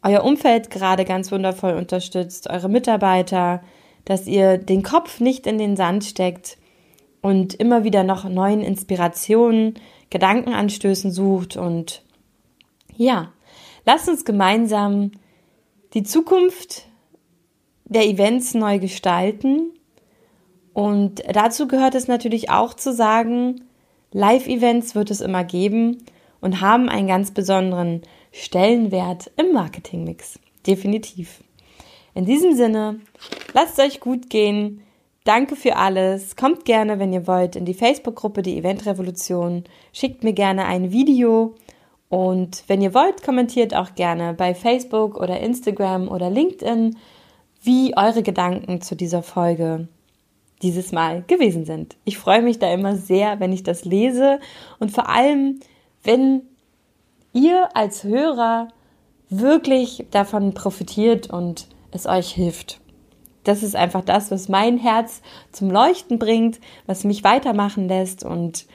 [0.03, 3.61] euer Umfeld gerade ganz wundervoll unterstützt, eure Mitarbeiter,
[4.05, 6.57] dass ihr den Kopf nicht in den Sand steckt
[7.21, 9.73] und immer wieder noch neuen Inspirationen,
[10.11, 12.03] Gedankenanstößen sucht und
[12.99, 13.31] ja,
[13.85, 15.11] lasst uns gemeinsam
[15.93, 16.83] die Zukunft
[17.85, 19.71] der Events neu gestalten.
[20.73, 23.61] Und dazu gehört es natürlich auch zu sagen,
[24.11, 26.03] Live-Events wird es immer geben
[26.41, 28.01] und haben einen ganz besonderen
[28.33, 30.37] Stellenwert im Marketingmix.
[30.67, 31.41] Definitiv.
[32.13, 32.99] In diesem Sinne,
[33.53, 34.81] lasst es euch gut gehen.
[35.23, 36.35] Danke für alles.
[36.35, 39.63] Kommt gerne, wenn ihr wollt, in die Facebook-Gruppe Die Eventrevolution.
[39.93, 41.55] Schickt mir gerne ein Video.
[42.09, 46.97] Und wenn ihr wollt, kommentiert auch gerne bei Facebook oder Instagram oder LinkedIn,
[47.61, 49.87] wie eure Gedanken zu dieser Folge
[50.61, 51.95] dieses Mal gewesen sind.
[52.03, 54.39] Ich freue mich da immer sehr, wenn ich das lese
[54.79, 55.59] und vor allem,
[56.03, 56.41] wenn
[57.31, 58.69] ihr als Hörer
[59.29, 62.79] wirklich davon profitiert und es euch hilft.
[63.43, 68.65] Das ist einfach das, was mein Herz zum Leuchten bringt, was mich weitermachen lässt und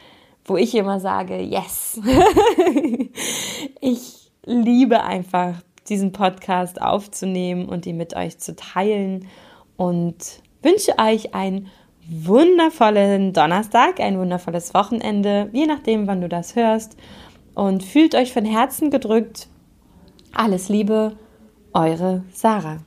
[0.45, 2.01] wo ich immer sage, yes.
[3.81, 5.55] ich liebe einfach
[5.89, 9.29] diesen Podcast aufzunehmen und ihn mit euch zu teilen
[9.77, 11.69] und wünsche euch einen
[12.09, 16.97] wundervollen Donnerstag, ein wundervolles Wochenende, je nachdem, wann du das hörst.
[17.55, 19.49] Und fühlt euch von Herzen gedrückt.
[20.33, 21.17] Alles Liebe,
[21.73, 22.81] eure Sarah.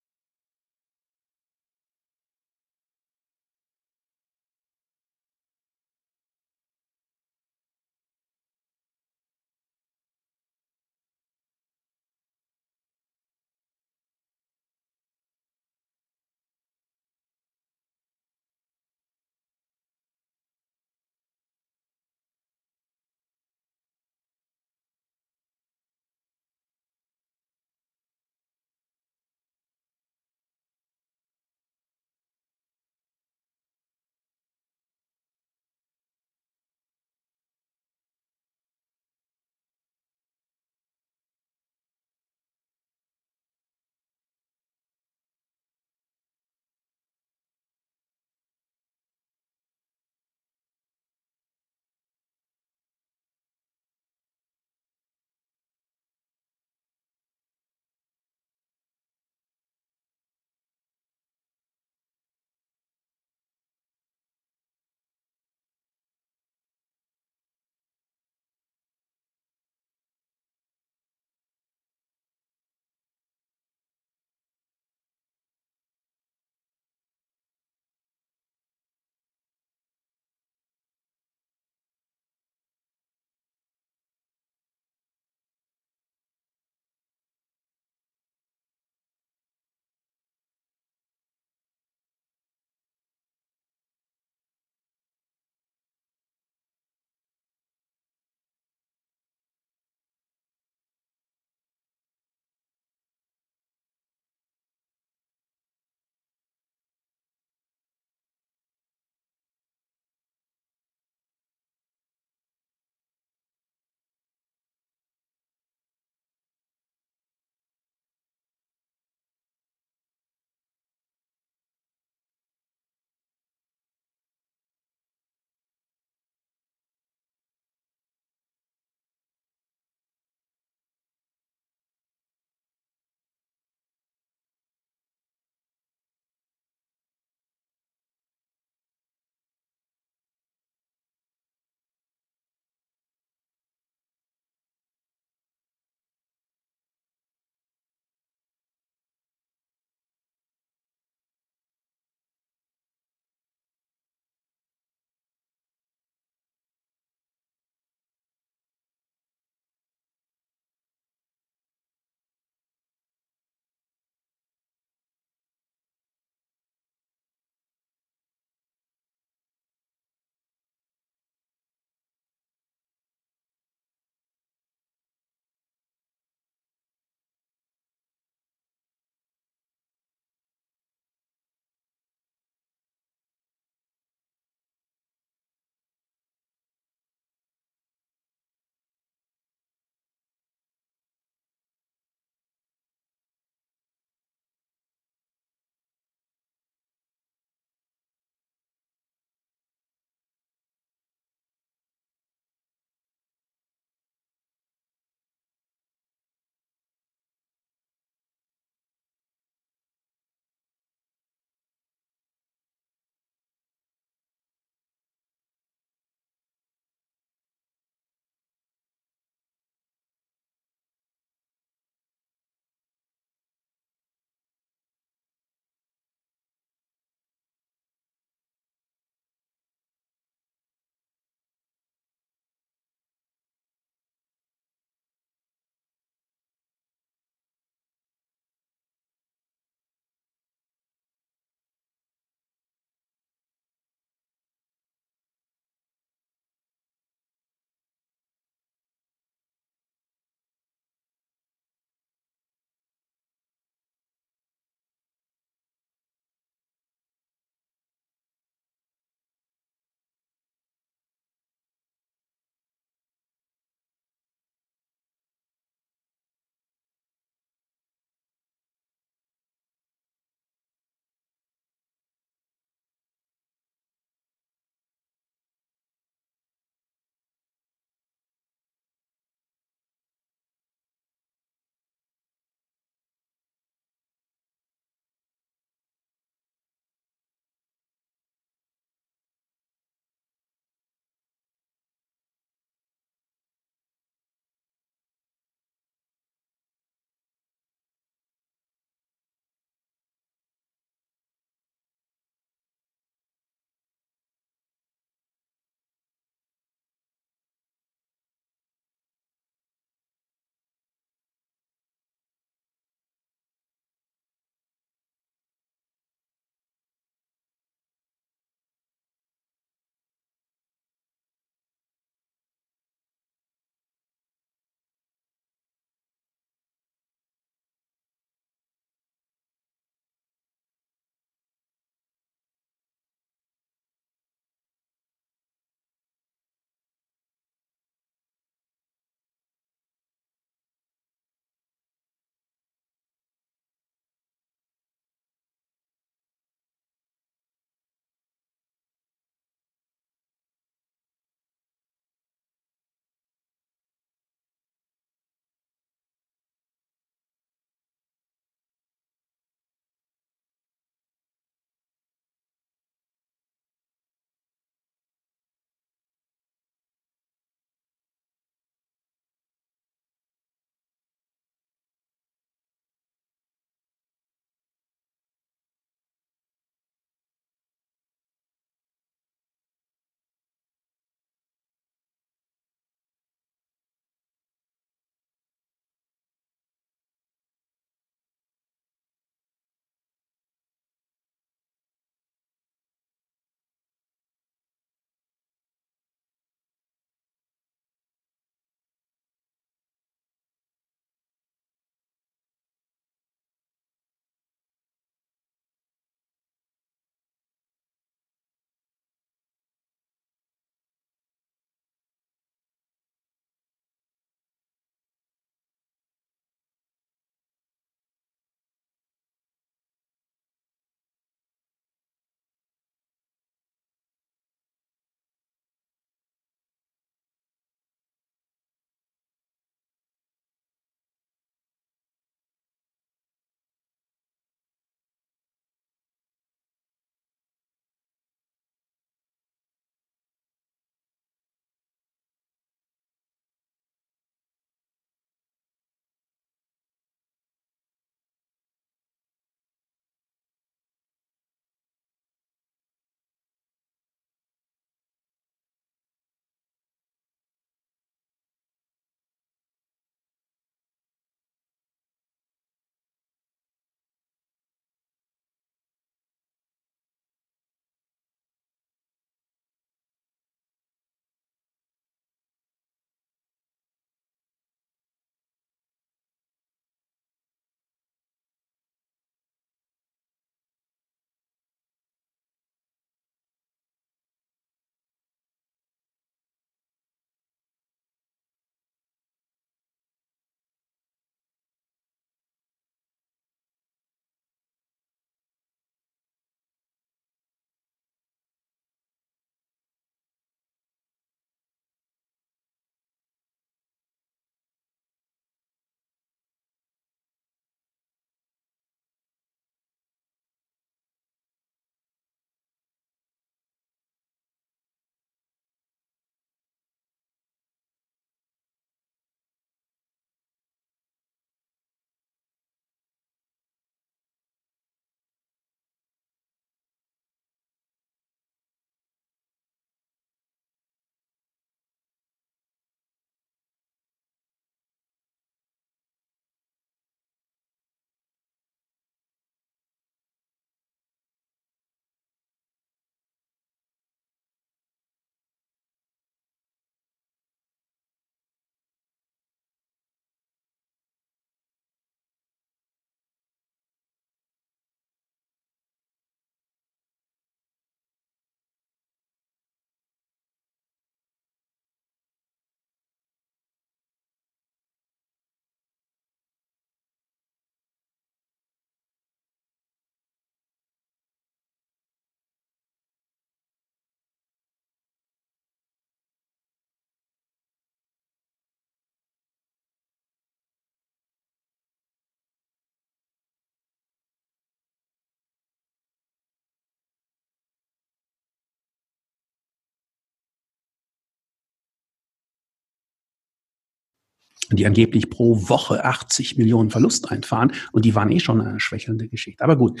[594.70, 599.28] Die angeblich pro Woche 80 Millionen Verlust einfahren und die waren eh schon eine schwächelnde
[599.28, 599.64] Geschichte.
[599.64, 600.00] Aber gut,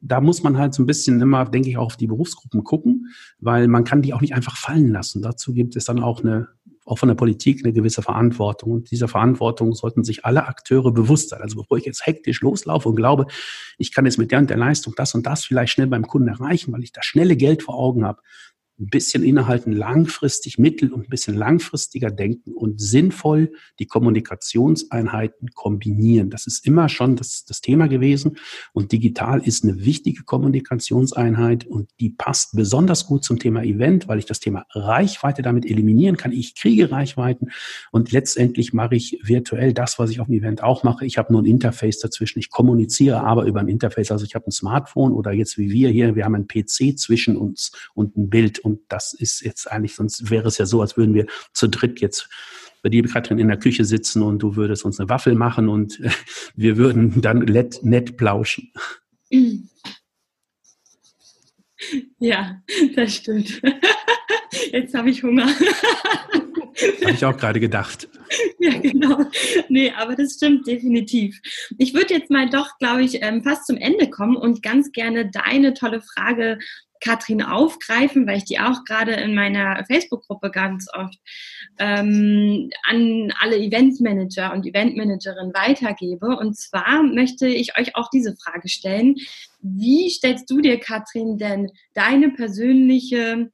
[0.00, 3.08] da muss man halt so ein bisschen immer, denke ich, auch auf die Berufsgruppen gucken,
[3.38, 5.22] weil man kann die auch nicht einfach fallen lassen.
[5.22, 6.48] Dazu gibt es dann auch eine
[6.84, 8.72] auch von der Politik eine gewisse Verantwortung.
[8.72, 11.40] Und dieser Verantwortung sollten sich alle Akteure bewusst sein.
[11.40, 13.26] Also bevor ich jetzt hektisch loslaufe und glaube,
[13.78, 16.28] ich kann jetzt mit der und der Leistung das und das vielleicht schnell beim Kunden
[16.28, 18.20] erreichen, weil ich das schnelle Geld vor Augen habe,
[18.78, 26.30] ein bisschen innehalten, langfristig, mittel- und ein bisschen langfristiger denken und sinnvoll die Kommunikationseinheiten kombinieren.
[26.30, 28.38] Das ist immer schon das, das Thema gewesen.
[28.72, 34.18] Und digital ist eine wichtige Kommunikationseinheit und die passt besonders gut zum Thema Event, weil
[34.18, 36.32] ich das Thema Reichweite damit eliminieren kann.
[36.32, 37.50] Ich kriege Reichweiten
[37.90, 41.04] und letztendlich mache ich virtuell das, was ich auf dem Event auch mache.
[41.04, 42.38] Ich habe nur ein Interface dazwischen.
[42.38, 44.10] Ich kommuniziere aber über ein Interface.
[44.10, 47.36] Also ich habe ein Smartphone oder jetzt wie wir hier, wir haben ein PC zwischen
[47.36, 50.96] uns und ein Bild und das ist jetzt eigentlich, sonst wäre es ja so, als
[50.96, 52.28] würden wir zu dritt jetzt
[52.82, 56.00] bei dir, Katrin, in der Küche sitzen und du würdest uns eine Waffel machen und
[56.56, 58.72] wir würden dann nett, nett plauschen.
[62.20, 62.62] Ja,
[62.94, 63.60] das stimmt.
[64.72, 65.48] Jetzt habe ich Hunger.
[65.48, 68.08] Habe ich auch gerade gedacht.
[68.58, 69.26] Ja, genau.
[69.68, 71.38] Nee, aber das stimmt definitiv.
[71.76, 75.30] Ich würde jetzt mal doch, glaube ich, ähm, fast zum Ende kommen und ganz gerne
[75.30, 76.58] deine tolle Frage
[77.02, 81.18] Katrin aufgreifen, weil ich die auch gerade in meiner Facebook-Gruppe ganz oft
[81.78, 86.36] ähm, an alle Eventmanager und Eventmanagerinnen weitergebe.
[86.36, 89.16] Und zwar möchte ich euch auch diese Frage stellen.
[89.60, 93.50] Wie stellst du dir, Katrin, denn deine persönliche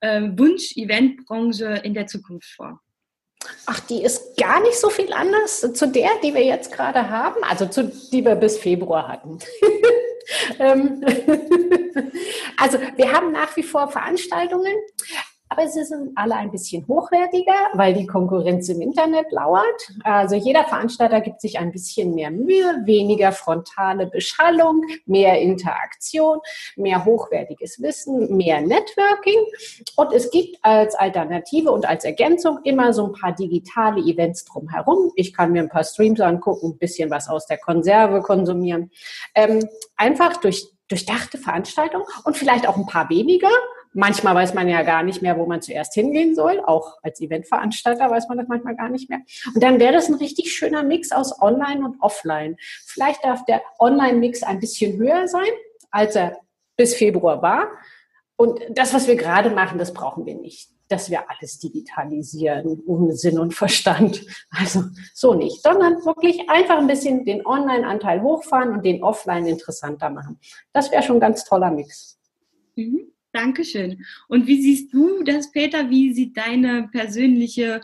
[0.00, 2.80] äh, Wunsch-Eventbranche in der Zukunft vor?
[3.66, 7.42] Ach, die ist gar nicht so viel anders zu der, die wir jetzt gerade haben,
[7.42, 9.38] also zu die wir bis Februar hatten.
[10.58, 11.04] Ähm,
[12.56, 14.72] also wir haben nach wie vor Veranstaltungen,
[15.52, 19.92] aber sie sind alle ein bisschen hochwertiger, weil die Konkurrenz im Internet lauert.
[20.02, 26.38] Also jeder Veranstalter gibt sich ein bisschen mehr Mühe, weniger frontale Beschallung, mehr Interaktion,
[26.76, 29.44] mehr hochwertiges Wissen, mehr Networking.
[29.96, 35.12] Und es gibt als Alternative und als Ergänzung immer so ein paar digitale Events drumherum.
[35.16, 38.90] Ich kann mir ein paar Streams angucken, ein bisschen was aus der Konserve konsumieren.
[39.34, 43.48] Ähm, einfach durch durchdachte Veranstaltung und vielleicht auch ein paar weniger,
[43.94, 46.60] Manchmal weiß man ja gar nicht mehr, wo man zuerst hingehen soll.
[46.64, 49.20] Auch als Eventveranstalter weiß man das manchmal gar nicht mehr.
[49.54, 52.56] Und dann wäre das ein richtig schöner Mix aus Online und Offline.
[52.86, 55.50] Vielleicht darf der Online-Mix ein bisschen höher sein,
[55.90, 56.38] als er
[56.76, 57.68] bis Februar war.
[58.36, 63.14] Und das, was wir gerade machen, das brauchen wir nicht, dass wir alles digitalisieren, ohne
[63.14, 64.24] Sinn und Verstand.
[64.50, 64.84] Also
[65.14, 70.40] so nicht, sondern wirklich einfach ein bisschen den Online-Anteil hochfahren und den Offline interessanter machen.
[70.72, 72.18] Das wäre schon ein ganz toller Mix.
[72.74, 73.12] Mhm.
[73.32, 74.04] Dankeschön.
[74.28, 75.90] Und wie siehst du das, Peter?
[75.90, 77.80] Wie sieht deine persönliche,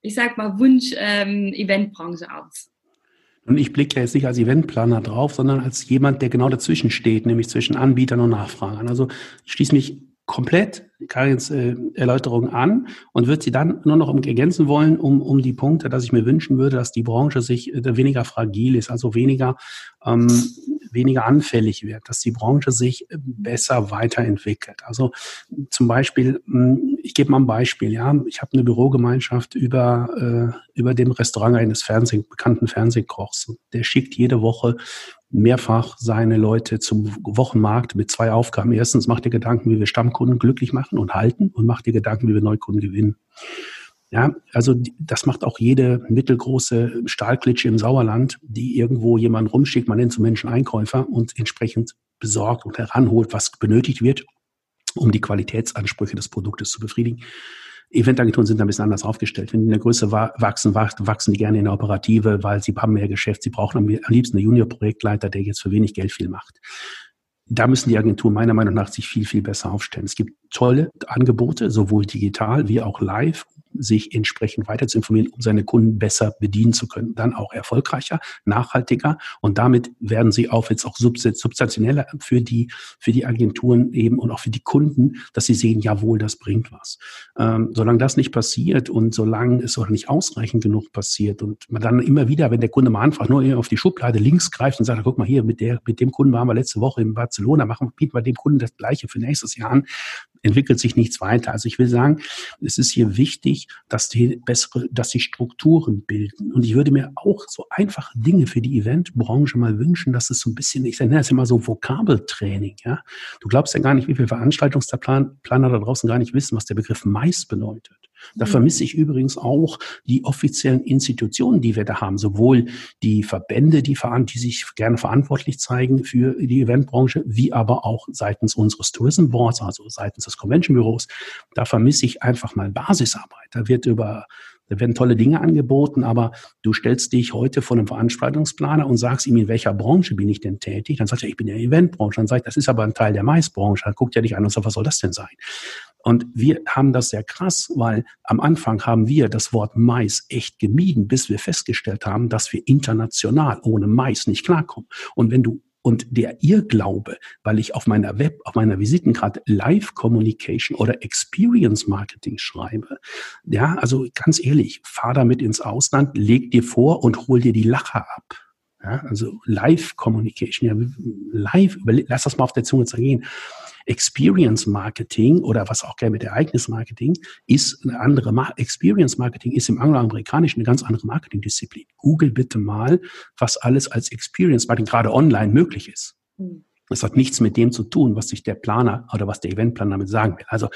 [0.00, 2.70] ich sag mal, Wunsch-Eventbranche ähm, aus?
[3.44, 7.26] Und ich blicke jetzt nicht als Eventplaner drauf, sondern als jemand, der genau dazwischen steht,
[7.26, 8.88] nämlich zwischen Anbietern und Nachfragern.
[8.88, 9.08] Also
[9.44, 14.96] schließe mich komplett Karins äh, Erläuterung an und würde sie dann nur noch ergänzen wollen,
[14.98, 18.24] um, um die Punkte, dass ich mir wünschen würde, dass die Branche sich äh, weniger
[18.24, 19.56] fragil ist, also weniger
[20.06, 20.28] ähm,
[20.92, 24.82] weniger anfällig wird, dass die Branche sich äh, besser weiterentwickelt.
[24.84, 25.12] Also
[25.70, 30.78] zum Beispiel, hm, ich gebe mal ein Beispiel, ja, ich habe eine Bürogemeinschaft über, äh,
[30.78, 33.52] über dem Restaurant eines Fernseh, bekannten Fernsehkochs.
[33.72, 34.76] Der schickt jede Woche
[35.32, 38.72] mehrfach seine Leute zum Wochenmarkt mit zwei Aufgaben.
[38.72, 42.28] Erstens macht ihr Gedanken, wie wir Stammkunden glücklich machen und halten und macht ihr Gedanken,
[42.28, 43.16] wie wir Neukunden gewinnen.
[44.12, 49.96] Ja, also das macht auch jede mittelgroße Stahlklitsche im Sauerland, die irgendwo jemand rumschickt, man
[49.96, 54.26] nennt so Menschen Einkäufer und entsprechend besorgt und heranholt, was benötigt wird,
[54.94, 57.22] um die Qualitätsansprüche des Produktes zu befriedigen.
[57.90, 59.54] Eventagenturen sind ein bisschen anders aufgestellt.
[59.54, 62.92] Wenn die in der Größe wachsen, wachsen die gerne in der Operative, weil sie haben
[62.92, 63.42] mehr Geschäft.
[63.42, 66.60] Sie brauchen am liebsten einen Junior-Projektleiter, der jetzt für wenig Geld viel macht
[67.46, 70.06] da müssen die Agenturen meiner Meinung nach sich viel, viel besser aufstellen.
[70.06, 73.44] Es gibt tolle Angebote, sowohl digital wie auch live,
[73.78, 77.14] sich entsprechend weiter zu informieren, um seine Kunden besser bedienen zu können.
[77.14, 83.12] Dann auch erfolgreicher, nachhaltiger und damit werden sie auch jetzt auch substanzieller für die, für
[83.12, 86.98] die Agenturen eben und auch für die Kunden, dass sie sehen, jawohl, das bringt was.
[87.38, 91.82] Ähm, solange das nicht passiert und solange es auch nicht ausreichend genug passiert und man
[91.82, 94.84] dann immer wieder, wenn der Kunde mal anfragt, nur auf die Schublade links greift und
[94.84, 97.66] sagt, guck mal hier, mit der, mit dem Kunden waren wir letzte Woche in Barcelona,
[97.66, 99.86] machen, bieten wir dem Kunden das Gleiche für nächstes Jahr an,
[100.42, 101.52] entwickelt sich nichts weiter.
[101.52, 102.20] Also ich will sagen,
[102.60, 106.52] es ist hier wichtig, dass die bessere, dass die Strukturen bilden.
[106.52, 110.40] Und ich würde mir auch so einfache Dinge für die Eventbranche mal wünschen, dass es
[110.40, 113.02] so ein bisschen, ich nenne es immer so Vokabeltraining, ja.
[113.40, 116.74] Du glaubst ja gar nicht, wie viele Veranstaltungsplaner da draußen gar nicht wissen, was der
[116.74, 117.96] Begriff Mais bedeutet.
[118.34, 118.50] Da mhm.
[118.50, 122.66] vermisse ich übrigens auch die offiziellen Institutionen, die wir da haben, sowohl
[123.02, 128.54] die Verbände, die, die sich gerne verantwortlich zeigen für die Eventbranche, wie aber auch seitens
[128.54, 131.08] unseres Tourism Boards, also seitens des Convention Büros.
[131.54, 133.48] Da vermisse ich einfach mal Basisarbeit.
[133.50, 134.26] Da wird über
[134.72, 139.26] da werden tolle Dinge angeboten, aber du stellst dich heute vor einem Veranstaltungsplaner und sagst
[139.26, 140.96] ihm, in welcher Branche bin ich denn tätig?
[140.96, 142.16] Dann sagt er, ich bin in der Eventbranche.
[142.16, 143.84] Dann sagt, das ist aber ein Teil der Maisbranche.
[143.84, 145.28] Dann guckt er dich an und sagt, was soll das denn sein?
[146.02, 150.58] Und wir haben das sehr krass, weil am Anfang haben wir das Wort Mais echt
[150.58, 154.88] gemieden, bis wir festgestellt haben, dass wir international ohne Mais nicht klarkommen.
[155.14, 159.94] Und wenn du und der Irrglaube, weil ich auf meiner Web, auf meiner Visitenkarte Live
[159.94, 162.98] Communication oder Experience Marketing schreibe,
[163.44, 167.64] ja, also ganz ehrlich, fahr damit ins Ausland, leg dir vor und hol dir die
[167.64, 168.51] Lacher ab.
[168.82, 170.86] Ja, also Live Communication, ja,
[171.32, 173.24] live, lass das mal auf der Zunge zergehen.
[173.86, 177.14] Experience Marketing oder was auch gerne mit Ereignis Marketing
[177.46, 181.86] ist eine andere Ma Experience Marketing ist im angloamerikanischen eine ganz andere Marketingdisziplin.
[181.96, 183.00] Google bitte mal,
[183.38, 186.16] was alles als Experience Marketing gerade online möglich ist.
[186.36, 186.64] Mhm.
[186.92, 189.92] Das hat nichts mit dem zu tun, was sich der Planer oder was der Eventplaner
[189.92, 190.46] damit sagen will.
[190.48, 190.68] Also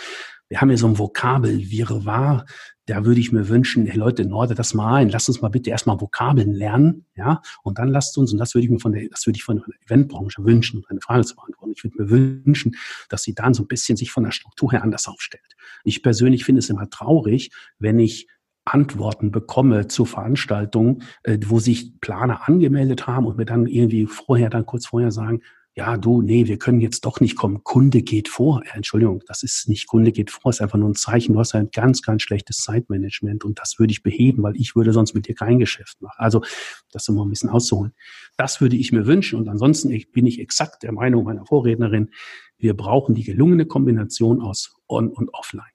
[0.48, 2.44] wir haben hier so ein Vokabel, Wirrwarr,
[2.86, 5.70] da würde ich mir wünschen, hey Leute, nordet das mal ein, lasst uns mal bitte
[5.70, 9.08] erstmal Vokabeln lernen, ja, und dann lasst uns, und das würde ich mir von der,
[9.08, 11.72] das würde ich von der Eventbranche wünschen, um eine Frage zu beantworten.
[11.76, 12.76] Ich würde mir wünschen,
[13.08, 15.56] dass sie dann so ein bisschen sich von der Struktur her anders aufstellt.
[15.82, 17.50] Ich persönlich finde es immer traurig,
[17.80, 18.28] wenn ich
[18.64, 24.50] Antworten bekomme zu Veranstaltungen, äh, wo sich Planer angemeldet haben und mir dann irgendwie vorher,
[24.50, 25.42] dann kurz vorher sagen,
[25.79, 27.62] ja, du, nee, wir können jetzt doch nicht kommen.
[27.62, 28.62] Kunde geht vor.
[28.66, 31.35] Ja, Entschuldigung, das ist nicht Kunde geht vor, ist einfach nur ein Zeichen.
[31.35, 34.95] Du hast ein ganz, ganz schlechtes Zeitmanagement und das würde ich beheben, weil ich würde
[34.95, 36.16] sonst mit dir kein Geschäft machen.
[36.16, 36.43] Also,
[36.93, 37.93] das immer ein bisschen auszuholen.
[38.39, 42.11] Das würde ich mir wünschen und ansonsten bin ich exakt der Meinung meiner Vorrednerin,
[42.57, 45.66] wir brauchen die gelungene Kombination aus On und Offline.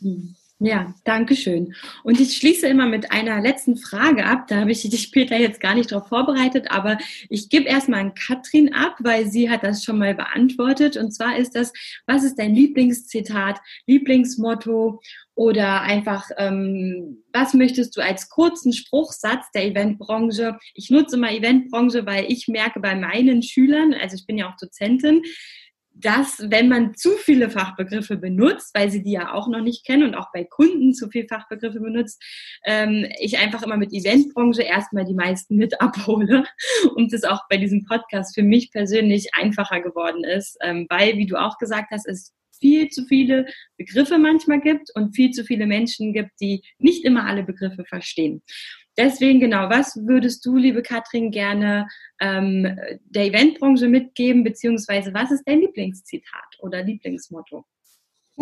[0.00, 0.36] Hm.
[0.64, 1.74] Ja, danke schön.
[2.04, 4.46] Und ich schließe immer mit einer letzten Frage ab.
[4.46, 6.98] Da habe ich dich, Peter, jetzt gar nicht darauf vorbereitet, aber
[7.28, 10.96] ich gebe erstmal an Katrin ab, weil sie hat das schon mal beantwortet.
[10.96, 11.72] Und zwar ist das,
[12.06, 13.58] was ist dein Lieblingszitat,
[13.88, 15.00] Lieblingsmotto
[15.34, 20.58] oder einfach, ähm, was möchtest du als kurzen Spruchsatz der Eventbranche?
[20.74, 24.56] Ich nutze mal Eventbranche, weil ich merke bei meinen Schülern, also ich bin ja auch
[24.56, 25.22] Dozentin,
[26.02, 30.02] dass wenn man zu viele Fachbegriffe benutzt, weil sie die ja auch noch nicht kennen
[30.02, 32.22] und auch bei Kunden zu viele Fachbegriffe benutzt,
[32.64, 36.44] ähm, ich einfach immer mit Eventbranche erstmal die meisten mit abhole
[36.96, 41.26] und das auch bei diesem Podcast für mich persönlich einfacher geworden ist, ähm, weil, wie
[41.26, 43.46] du auch gesagt hast, es viel zu viele
[43.76, 48.42] Begriffe manchmal gibt und viel zu viele Menschen gibt, die nicht immer alle Begriffe verstehen.
[48.96, 51.88] Deswegen genau, was würdest du, liebe Katrin, gerne
[52.20, 57.64] ähm, der Eventbranche mitgeben, beziehungsweise was ist dein Lieblingszitat oder Lieblingsmotto?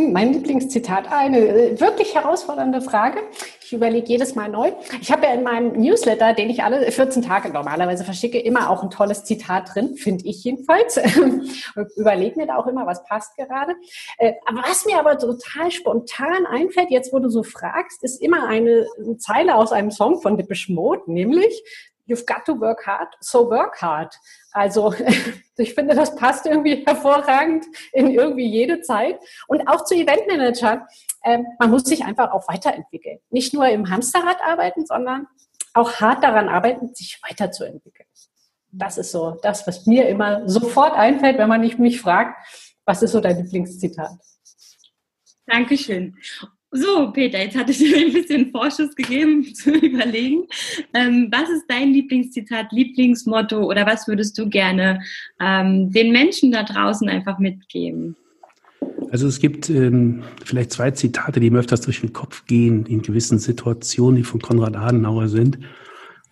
[0.01, 3.18] Hm, mein Lieblingszitat, eine äh, wirklich herausfordernde Frage.
[3.62, 4.72] Ich überlege jedes Mal neu.
[5.01, 8.82] Ich habe ja in meinem Newsletter, den ich alle 14 Tage normalerweise verschicke, immer auch
[8.82, 10.96] ein tolles Zitat drin, finde ich jedenfalls.
[11.96, 13.74] überlege mir da auch immer, was passt gerade.
[14.16, 18.46] Äh, aber was mir aber total spontan einfällt, jetzt wo du so fragst, ist immer
[18.46, 18.86] eine
[19.18, 21.62] Zeile aus einem Song von Depeche Mode, nämlich
[22.11, 24.12] You've got to work hard, so work hard.
[24.52, 24.92] Also
[25.56, 29.20] ich finde, das passt irgendwie hervorragend in irgendwie jede Zeit.
[29.46, 30.82] Und auch zu Eventmanagern.
[31.24, 33.18] Ähm, man muss sich einfach auch weiterentwickeln.
[33.30, 35.28] Nicht nur im Hamsterrad arbeiten, sondern
[35.72, 38.08] auch hart daran arbeiten, sich weiterzuentwickeln.
[38.72, 42.36] Das ist so das, was mir immer sofort einfällt, wenn man mich fragt,
[42.84, 44.18] was ist so dein Lieblingszitat?
[45.46, 46.16] Dankeschön.
[46.73, 50.45] So, Peter, jetzt hatte ich dir ein bisschen Vorschuss gegeben zu überlegen.
[50.95, 55.01] Ähm, was ist dein Lieblingszitat, Lieblingsmotto oder was würdest du gerne
[55.41, 58.16] ähm, den Menschen da draußen einfach mitgeben?
[59.11, 63.03] Also es gibt ähm, vielleicht zwei Zitate, die mir öfters durch den Kopf gehen in
[63.03, 65.59] gewissen Situationen, die von Konrad Adenauer sind.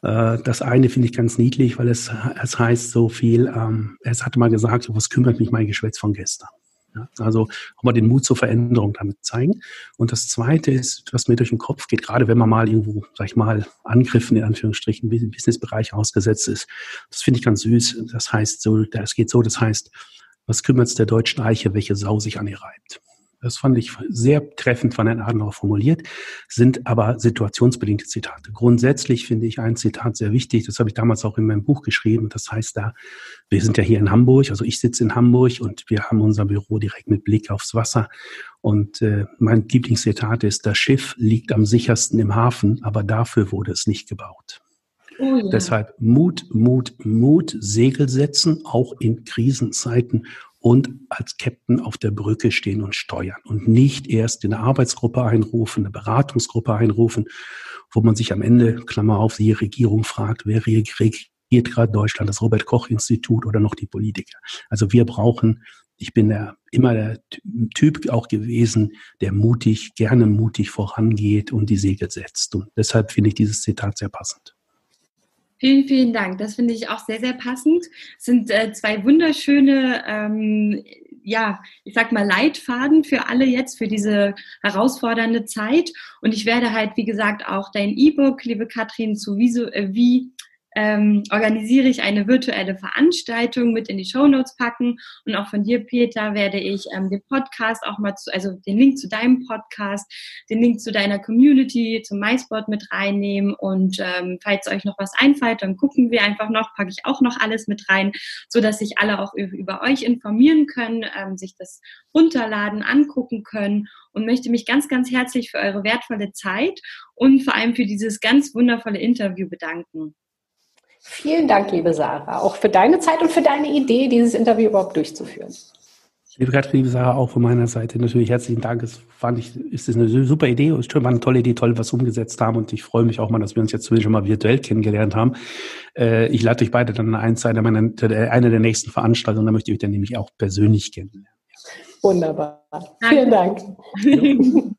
[0.03, 4.24] Äh, das eine finde ich ganz niedlich, weil es, es heißt so viel, ähm, es
[4.24, 6.49] hatte mal gesagt, was kümmert mich mein Geschwätz von gestern.
[6.95, 9.61] Ja, also auch mal den Mut zur Veränderung damit zeigen.
[9.97, 13.05] Und das Zweite ist, was mir durch den Kopf geht, gerade wenn man mal irgendwo,
[13.14, 16.66] sag ich mal, Angriffen in Anführungsstrichen im Businessbereich ausgesetzt ist.
[17.11, 18.07] Das finde ich ganz süß.
[18.12, 19.91] Das heißt so, das geht so, das heißt,
[20.47, 23.01] was kümmert es der deutschen Eiche, welche Sau sich an ihr reibt?
[23.41, 26.03] Das fand ich sehr treffend von Herrn Adenauer formuliert,
[26.49, 28.51] sind aber situationsbedingte Zitate.
[28.53, 31.82] Grundsätzlich finde ich ein Zitat sehr wichtig, das habe ich damals auch in meinem Buch
[31.82, 32.28] geschrieben.
[32.28, 32.95] Das heißt da,
[33.49, 36.45] wir sind ja hier in Hamburg, also ich sitze in Hamburg und wir haben unser
[36.47, 38.09] Büro direkt mit Blick aufs Wasser.
[38.61, 43.70] Und äh, mein Lieblingszitat ist, das Schiff liegt am sichersten im Hafen, aber dafür wurde
[43.70, 44.61] es nicht gebaut.
[45.20, 45.49] Oh ja.
[45.51, 50.26] Deshalb Mut, Mut, Mut, Segel setzen, auch in Krisenzeiten
[50.68, 55.24] und als Captain auf der Brücke stehen und steuern und nicht erst in eine Arbeitsgruppe
[55.24, 57.24] einrufen, eine Beratungsgruppe einrufen,
[57.90, 62.42] wo man sich am Ende, Klammer auf, die Regierung fragt, wer regiert gerade Deutschland, das
[62.42, 64.36] Robert Koch Institut oder noch die Politiker.
[64.68, 65.64] Also wir brauchen
[66.00, 67.20] ich bin der, immer der
[67.74, 72.54] Typ auch gewesen, der mutig, gerne mutig vorangeht und die Segel setzt.
[72.54, 74.54] Und deshalb finde ich dieses Zitat sehr passend.
[75.59, 76.38] Vielen, vielen Dank.
[76.38, 77.84] Das finde ich auch sehr, sehr passend.
[78.16, 80.84] Es sind äh, zwei wunderschöne, ähm,
[81.24, 85.90] ja, ich sag mal Leitfaden für alle jetzt, für diese herausfordernde Zeit.
[86.22, 90.30] Und ich werde halt, wie gesagt, auch dein E-Book, liebe Katrin, zu so, äh, wie
[90.78, 94.98] ähm, organisiere ich eine virtuelle Veranstaltung mit in die Show Notes packen.
[95.26, 98.78] Und auch von dir, Peter, werde ich ähm, den Podcast auch mal zu, also den
[98.78, 100.08] Link zu deinem Podcast,
[100.48, 103.54] den Link zu deiner Community, zum MySpot mit reinnehmen.
[103.54, 107.22] Und ähm, falls euch noch was einfällt, dann gucken wir einfach noch, packe ich auch
[107.22, 108.12] noch alles mit rein,
[108.48, 111.80] so dass sich alle auch über, euch informieren können, ähm, sich das
[112.14, 116.80] runterladen, angucken können und möchte mich ganz, ganz herzlich für eure wertvolle Zeit
[117.16, 120.14] und vor allem für dieses ganz wundervolle Interview bedanken.
[121.11, 124.94] Vielen Dank, liebe Sarah, auch für deine Zeit und für deine Idee, dieses Interview überhaupt
[124.94, 125.52] durchzuführen.
[126.36, 128.82] Liebe Katrin, liebe Sarah, auch von meiner Seite natürlich herzlichen Dank.
[128.82, 132.40] Es fand ich, ist eine super Idee, ist war eine tolle Idee, toll, was umgesetzt
[132.40, 134.59] haben und ich freue mich auch mal, dass wir uns jetzt zumindest schon mal virtuell
[134.59, 135.32] kennengelernt haben.
[135.96, 137.90] Äh, ich lade euch beide dann an einer meiner,
[138.30, 141.26] einer der nächsten Veranstaltungen, da möchte ich euch dann nämlich auch persönlich kennenlernen.
[142.02, 142.64] Wunderbar.
[143.02, 143.61] Vielen Dank.